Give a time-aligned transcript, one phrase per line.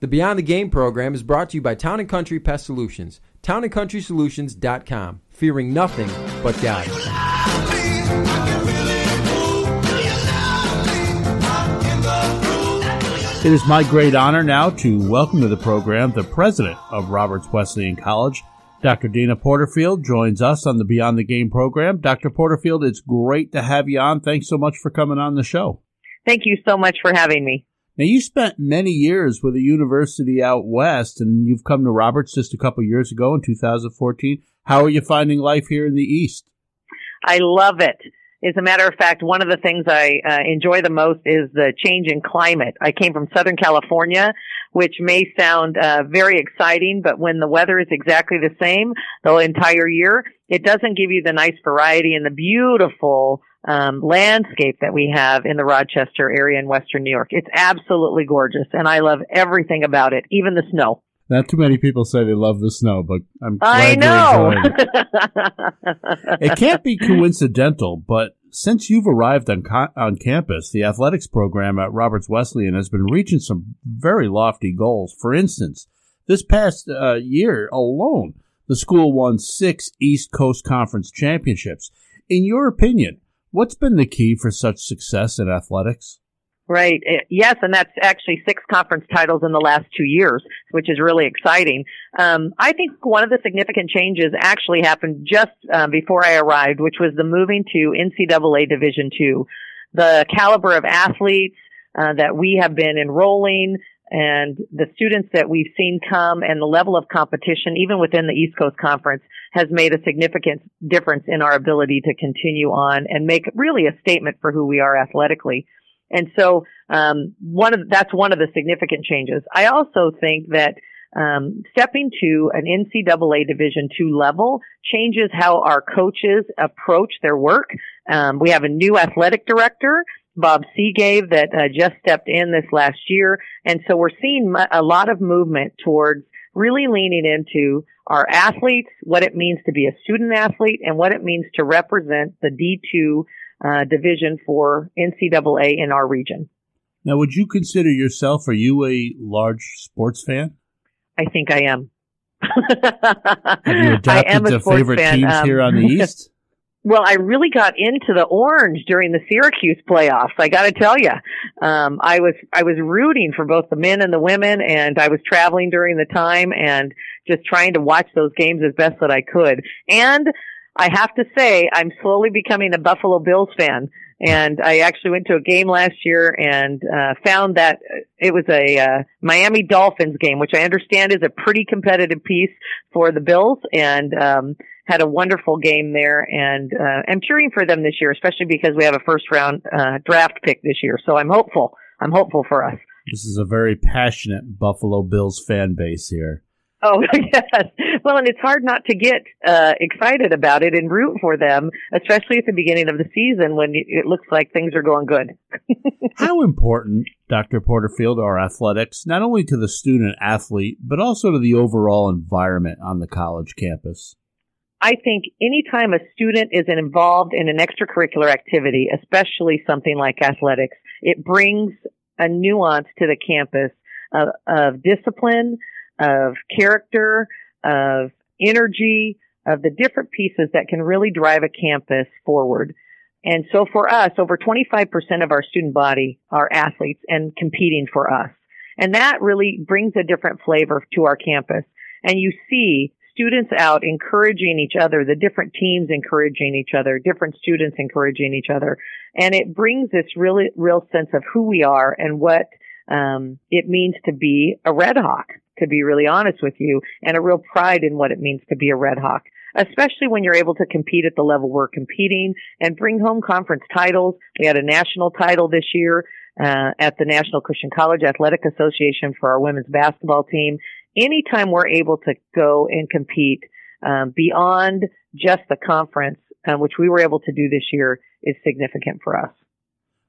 [0.00, 3.20] The Beyond the Game program is brought to you by Town & Country Pest Solutions.
[3.42, 5.20] TownandCountrySolutions.com.
[5.28, 6.08] Fearing nothing
[6.42, 6.86] but God.
[13.44, 17.48] It is my great honor now to welcome to the program the president of Roberts
[17.52, 18.42] Wesleyan College,
[18.82, 19.08] Dr.
[19.08, 21.98] Deana Porterfield, joins us on the Beyond the Game program.
[21.98, 22.30] Dr.
[22.30, 24.22] Porterfield, it's great to have you on.
[24.22, 25.82] Thanks so much for coming on the show.
[26.24, 27.66] Thank you so much for having me.
[28.00, 32.34] Now, you spent many years with a university out west, and you've come to Roberts
[32.34, 34.42] just a couple years ago in 2014.
[34.64, 36.48] How are you finding life here in the East?
[37.22, 37.98] I love it.
[38.42, 41.50] As a matter of fact, one of the things I uh, enjoy the most is
[41.52, 42.74] the change in climate.
[42.80, 44.32] I came from Southern California,
[44.72, 48.94] which may sound uh, very exciting, but when the weather is exactly the same
[49.24, 54.78] the entire year, it doesn't give you the nice variety and the beautiful um, landscape
[54.80, 57.28] that we have in the Rochester area in Western New York.
[57.30, 61.02] It's absolutely gorgeous, and I love everything about it, even the snow.
[61.28, 64.52] Not too many people say they love the snow, but I'm I know.
[64.52, 64.88] it.
[66.52, 69.62] it can't be coincidental, but since you've arrived on
[69.96, 75.14] on campus, the athletics program at Roberts Wesleyan has been reaching some very lofty goals.
[75.20, 75.86] For instance,
[76.26, 78.34] this past uh, year alone,
[78.66, 81.92] the school won six East Coast Conference championships.
[82.28, 83.20] In your opinion,
[83.52, 86.20] What's been the key for such success in athletics?
[86.68, 87.00] Right.
[87.04, 91.00] Uh, yes, and that's actually six conference titles in the last two years, which is
[91.00, 91.84] really exciting.
[92.16, 96.78] Um, I think one of the significant changes actually happened just uh, before I arrived,
[96.78, 99.46] which was the moving to NCAA Division two.
[99.94, 101.56] The caliber of athletes
[101.98, 103.78] uh, that we have been enrolling,
[104.12, 108.32] and the students that we've seen come and the level of competition, even within the
[108.32, 113.26] East Coast Conference, has made a significant difference in our ability to continue on and
[113.26, 115.66] make really a statement for who we are athletically.
[116.10, 119.42] And so, um, one of that's one of the significant changes.
[119.54, 120.74] I also think that
[121.16, 127.70] um, stepping to an NCAA Division two level changes how our coaches approach their work.
[128.10, 130.04] Um, we have a new athletic director
[130.36, 133.38] Bob Seagave that uh, just stepped in this last year.
[133.64, 136.24] And so we're seeing a lot of movement towards
[136.54, 141.12] really leaning into our athletes, what it means to be a student athlete, and what
[141.12, 143.24] it means to represent the D2
[143.64, 146.48] uh, division for NCAA in our region.
[147.04, 150.56] Now, would you consider yourself, are you a large sports fan?
[151.16, 151.90] I think I am.
[152.42, 155.18] Have you adopted the favorite fan.
[155.18, 156.29] teams um, here on the East?
[156.82, 160.32] Well, I really got into the orange during the Syracuse playoffs.
[160.38, 161.10] I got to tell you,
[161.60, 165.08] um, I was I was rooting for both the men and the women, and I
[165.08, 166.94] was traveling during the time and
[167.28, 169.62] just trying to watch those games as best that I could.
[169.90, 170.26] And
[170.74, 173.90] I have to say, I'm slowly becoming a Buffalo Bills fan.
[174.22, 177.78] And I actually went to a game last year and uh, found that
[178.18, 182.50] it was a uh, Miami Dolphins game, which I understand is a pretty competitive piece
[182.92, 183.58] for the Bills.
[183.72, 184.56] And um,
[184.90, 188.72] had a wonderful game there, and uh, I'm cheering for them this year, especially because
[188.76, 190.98] we have a first round uh, draft pick this year.
[191.06, 191.76] So I'm hopeful.
[192.00, 192.78] I'm hopeful for us.
[193.10, 196.42] This is a very passionate Buffalo Bills fan base here.
[196.82, 197.66] Oh yes,
[198.04, 201.70] well, and it's hard not to get uh, excited about it and root for them,
[201.94, 205.32] especially at the beginning of the season when it looks like things are going good.
[206.16, 207.60] How important, Dr.
[207.60, 212.78] Porterfield, are athletics not only to the student athlete but also to the overall environment
[212.82, 214.16] on the college campus?
[214.80, 220.76] I think anytime a student is involved in an extracurricular activity, especially something like athletics,
[221.02, 221.72] it brings
[222.18, 223.72] a nuance to the campus
[224.12, 225.58] of, of discipline,
[225.98, 227.28] of character,
[227.62, 232.74] of energy, of the different pieces that can really drive a campus forward.
[233.22, 234.86] And so for us, over 25%
[235.22, 238.30] of our student body are athletes and competing for us.
[238.78, 241.64] And that really brings a different flavor to our campus.
[242.02, 247.36] And you see students out encouraging each other, the different teams encouraging each other, different
[247.36, 248.78] students encouraging each other.
[249.14, 252.46] And it brings this really, real sense of who we are and what
[252.90, 255.26] um, it means to be a Red Hawk,
[255.58, 258.56] to be really honest with you, and a real pride in what it means to
[258.56, 259.22] be a Red Hawk,
[259.54, 263.64] especially when you're able to compete at the level we're competing and bring home conference
[263.74, 264.14] titles.
[264.38, 266.04] We had a national title this year.
[266.40, 270.56] Uh, at the National Christian College Athletic Association for our women's basketball team
[270.96, 273.40] anytime we're able to go and compete
[273.84, 274.84] um, beyond
[275.14, 279.18] just the conference, um, which we were able to do this year, is significant for
[279.18, 279.32] us.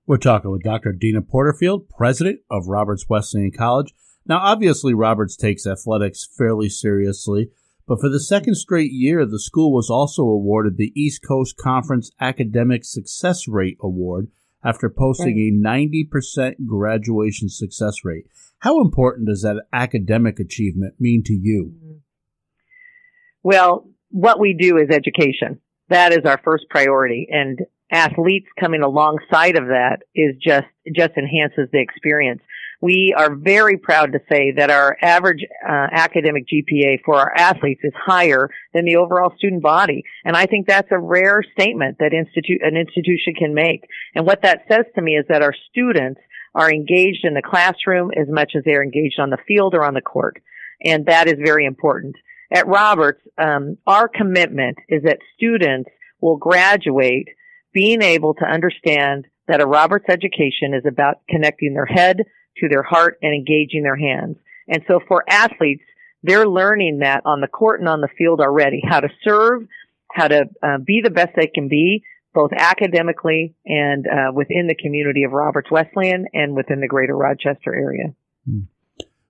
[0.05, 0.93] We're talking with Dr.
[0.93, 3.93] Deana Porterfield, president of Roberts Wesleyan College.
[4.25, 7.49] Now, obviously, Roberts takes athletics fairly seriously,
[7.87, 12.11] but for the second straight year, the school was also awarded the East Coast Conference
[12.19, 14.27] Academic Success Rate Award
[14.63, 18.25] after posting a 90% graduation success rate.
[18.59, 21.73] How important does that academic achievement mean to you?
[21.75, 21.97] Mm-hmm.
[23.43, 25.59] Well, what we do is education.
[25.89, 27.27] That is our first priority.
[27.29, 27.59] And
[27.91, 32.41] athletes coming alongside of that is just, just enhances the experience.
[32.81, 37.81] We are very proud to say that our average uh, academic GPA for our athletes
[37.83, 40.03] is higher than the overall student body.
[40.25, 43.85] And I think that's a rare statement that institute, an institution can make.
[44.15, 46.19] And what that says to me is that our students
[46.55, 49.93] are engaged in the classroom as much as they're engaged on the field or on
[49.93, 50.41] the court.
[50.83, 52.15] And that is very important.
[52.51, 55.89] At Roberts, um, our commitment is that students
[56.19, 57.27] will graduate
[57.73, 62.17] being able to understand that a Roberts education is about connecting their head
[62.61, 64.37] to their heart and engaging their hands.
[64.67, 65.83] And so for athletes,
[66.23, 69.63] they're learning that on the court and on the field already, how to serve,
[70.11, 72.03] how to uh, be the best they can be,
[72.33, 77.73] both academically and uh, within the community of Roberts Wesleyan and within the greater Rochester
[77.73, 78.13] area.
[78.47, 78.61] Hmm.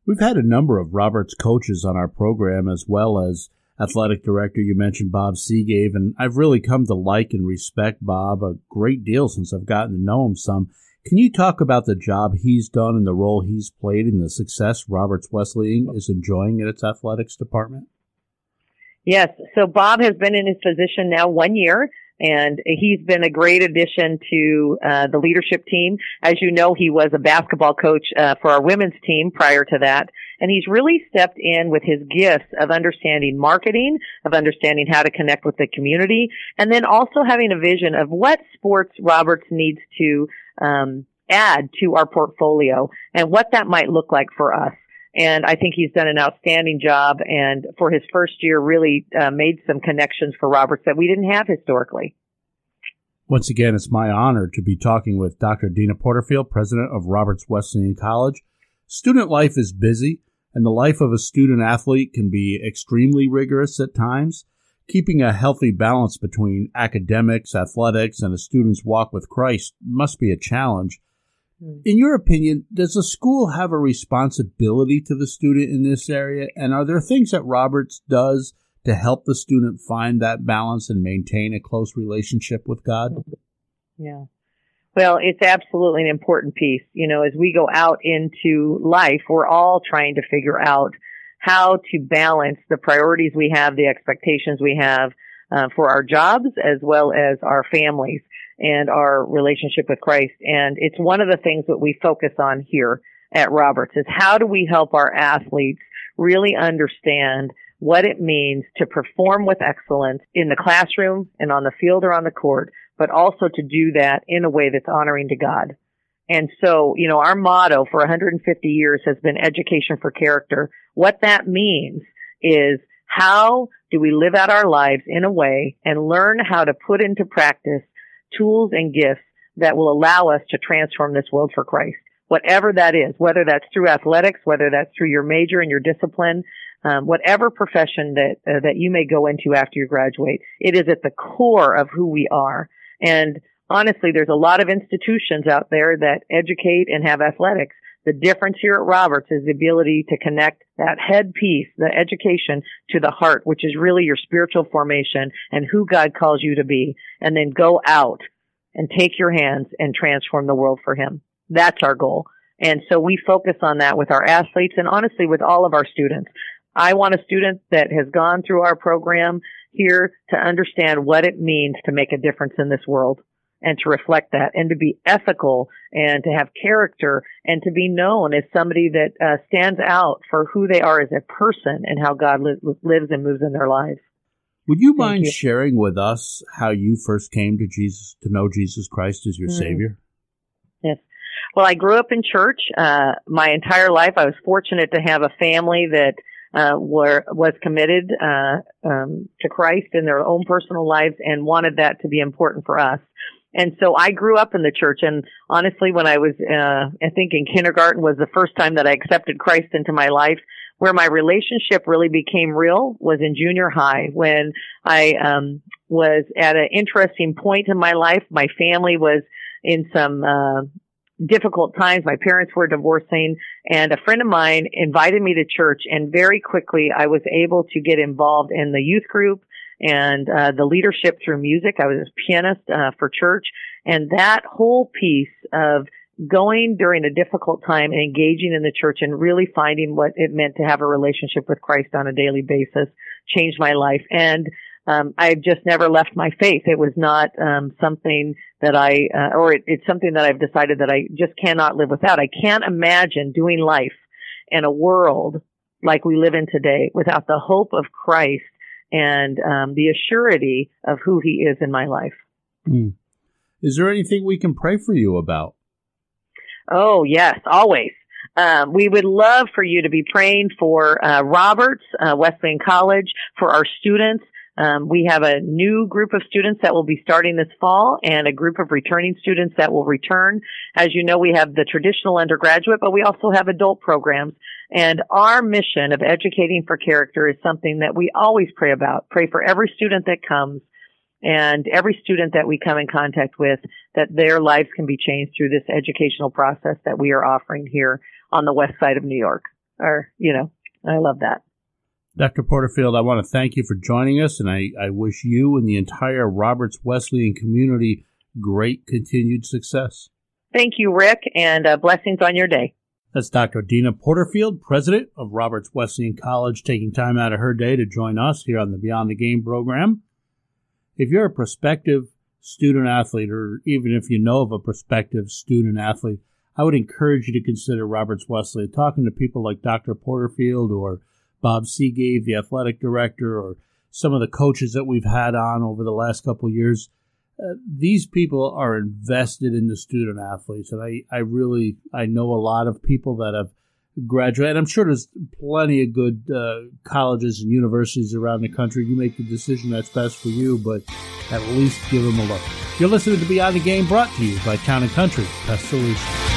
[0.05, 3.49] We've had a number of Roberts coaches on our program as well as
[3.79, 4.59] athletic director.
[4.59, 9.03] You mentioned Bob Seagave, and I've really come to like and respect Bob a great
[9.03, 10.69] deal since I've gotten to know him some.
[11.05, 14.29] Can you talk about the job he's done and the role he's played in the
[14.29, 17.87] success Roberts Wesleyan is enjoying in its athletics department?
[19.03, 19.29] Yes.
[19.55, 21.89] So Bob has been in his position now one year
[22.21, 25.97] and he's been a great addition to uh, the leadership team.
[26.21, 29.77] As you know, he was a basketball coach uh, for our women's team prior to
[29.81, 30.09] that,
[30.39, 35.09] and he's really stepped in with his gifts of understanding marketing, of understanding how to
[35.09, 36.29] connect with the community,
[36.59, 40.27] and then also having a vision of what sports Roberts needs to
[40.61, 44.73] um, add to our portfolio and what that might look like for us.
[45.15, 49.31] And I think he's done an outstanding job and for his first year really uh,
[49.31, 52.15] made some connections for Roberts that we didn't have historically.
[53.27, 55.69] Once again, it's my honor to be talking with Dr.
[55.69, 58.41] Deana Porterfield, president of Roberts Wesleyan College.
[58.87, 60.21] Student life is busy
[60.53, 64.45] and the life of a student athlete can be extremely rigorous at times.
[64.89, 70.31] Keeping a healthy balance between academics, athletics, and a student's walk with Christ must be
[70.31, 70.99] a challenge.
[71.61, 71.79] Hmm.
[71.85, 76.47] In your opinion, does the school have a responsibility to the student in this area?
[76.55, 78.53] And are there things that Roberts does
[78.85, 83.11] to help the student find that balance and maintain a close relationship with God?
[83.97, 84.25] Yeah.
[84.95, 86.81] Well, it's absolutely an important piece.
[86.93, 90.93] You know, as we go out into life, we're all trying to figure out
[91.39, 95.11] how to balance the priorities we have, the expectations we have
[95.51, 98.21] uh, for our jobs as well as our families
[98.59, 100.33] and our relationship with Christ.
[100.41, 103.01] And it's one of the things that we focus on here
[103.33, 105.81] at Roberts is how do we help our athletes
[106.17, 111.71] really understand what it means to perform with excellence in the classroom and on the
[111.79, 115.29] field or on the court, but also to do that in a way that's honoring
[115.29, 115.75] to God.
[116.29, 120.69] And so, you know, our motto for 150 years has been education for character.
[120.93, 122.03] What that means
[122.41, 126.73] is how do we live out our lives in a way and learn how to
[126.73, 127.83] put into practice
[128.37, 129.21] tools and gifts
[129.57, 131.97] that will allow us to transform this world for Christ.
[132.27, 136.43] Whatever that is, whether that's through athletics, whether that's through your major and your discipline,
[136.83, 140.87] um, whatever profession that uh, that you may go into after you graduate, it is
[140.89, 142.69] at the core of who we are.
[143.01, 147.75] And honestly, there's a lot of institutions out there that educate and have athletics.
[148.03, 152.63] The difference here at Roberts is the ability to connect that head piece, the education,
[152.89, 156.63] to the heart, which is really your spiritual formation and who God calls you to
[156.63, 158.21] be, and then go out
[158.73, 161.21] and take your hands and transform the world for Him.
[161.49, 162.25] That's our goal.
[162.59, 165.85] And so we focus on that with our athletes and honestly with all of our
[165.85, 166.31] students.
[166.75, 169.41] I want a student that has gone through our program
[169.73, 173.19] here to understand what it means to make a difference in this world
[173.61, 177.89] and to reflect that and to be ethical and to have character and to be
[177.89, 181.99] known as somebody that uh, stands out for who they are as a person and
[182.01, 183.99] how God li- lives and moves in their lives.
[184.67, 185.31] Would you Thank mind you.
[185.31, 189.49] sharing with us how you first came to Jesus, to know Jesus Christ as your
[189.49, 189.57] mm.
[189.57, 189.97] Savior?
[190.83, 190.97] Yes.
[191.55, 194.13] Well, I grew up in church uh, my entire life.
[194.17, 196.13] I was fortunate to have a family that
[196.53, 201.77] uh, were was committed uh, um, to Christ in their own personal lives and wanted
[201.77, 202.99] that to be important for us.
[203.53, 207.09] And so I grew up in the church and honestly when I was, uh, I
[207.13, 210.39] think in kindergarten was the first time that I accepted Christ into my life.
[210.77, 214.51] Where my relationship really became real was in junior high when
[214.83, 218.23] I, um, was at an interesting point in my life.
[218.31, 219.21] My family was
[219.63, 220.61] in some, uh,
[221.23, 222.03] difficult times.
[222.03, 223.35] My parents were divorcing
[223.69, 227.65] and a friend of mine invited me to church and very quickly I was able
[227.73, 229.43] to get involved in the youth group
[229.81, 231.75] and uh, the leadership through music.
[231.79, 233.45] I was a pianist uh, for church,
[233.85, 235.87] and that whole piece of
[236.27, 240.31] going during a difficult time and engaging in the church and really finding what it
[240.31, 242.93] meant to have a relationship with Christ on a daily basis
[243.27, 244.03] changed my life.
[244.11, 244.47] And
[244.87, 246.63] um, I've just never left my faith.
[246.65, 250.79] It was not um, something that I, uh, or it, it's something that I've decided
[250.79, 252.19] that I just cannot live without.
[252.19, 253.93] I can't imagine doing life
[254.49, 255.41] in a world
[255.83, 258.43] like we live in today without the hope of Christ
[258.91, 262.13] and um, the assurity of who He is in my life.
[262.67, 262.93] Mm.
[263.61, 265.55] Is there anything we can pray for you about?
[266.69, 267.91] Oh yes, always.
[268.37, 273.11] Um, we would love for you to be praying for uh, Roberts uh, Wesleyan College
[273.37, 274.23] for our students.
[274.57, 278.27] Um, we have a new group of students that will be starting this fall and
[278.27, 280.41] a group of returning students that will return.
[280.75, 284.33] As you know, we have the traditional undergraduate, but we also have adult programs.
[284.69, 289.09] And our mission of educating for character is something that we always pray about.
[289.09, 290.61] Pray for every student that comes
[291.23, 293.59] and every student that we come in contact with
[293.95, 298.01] that their lives can be changed through this educational process that we are offering here
[298.31, 299.43] on the west side of New York.
[299.79, 300.51] Or, you know,
[300.87, 301.41] I love that.
[302.17, 302.43] Dr.
[302.43, 305.67] Porterfield, I want to thank you for joining us, and I, I wish you and
[305.67, 308.05] the entire Roberts Wesleyan community
[308.39, 310.09] great continued success.
[310.53, 312.75] Thank you, Rick, and uh, blessings on your day.
[313.13, 313.61] That's Dr.
[313.61, 318.17] Deana Porterfield, president of Roberts Wesleyan College, taking time out of her day to join
[318.17, 320.01] us here on the Beyond the Game program.
[320.97, 322.07] If you're a prospective
[322.41, 326.19] student athlete, or even if you know of a prospective student athlete,
[326.57, 328.71] I would encourage you to consider Roberts Wesleyan.
[328.71, 329.95] Talking to people like Dr.
[329.95, 330.99] Porterfield or
[331.41, 333.57] Bob Seagave, the athletic director, or
[333.89, 336.89] some of the coaches that we've had on over the last couple years.
[337.39, 342.31] Uh, these people are invested in the student athletes, and I, I really I know
[342.31, 343.51] a lot of people that have
[344.07, 344.57] graduated.
[344.57, 345.07] I'm sure there's
[345.39, 348.85] plenty of good uh, colleges and universities around the country.
[348.85, 350.83] You make the decision that's best for you, but
[351.31, 352.41] at least give them a look.
[352.79, 356.30] You're listening to Beyond the Game, brought to you by Town and Country Pest Solutions.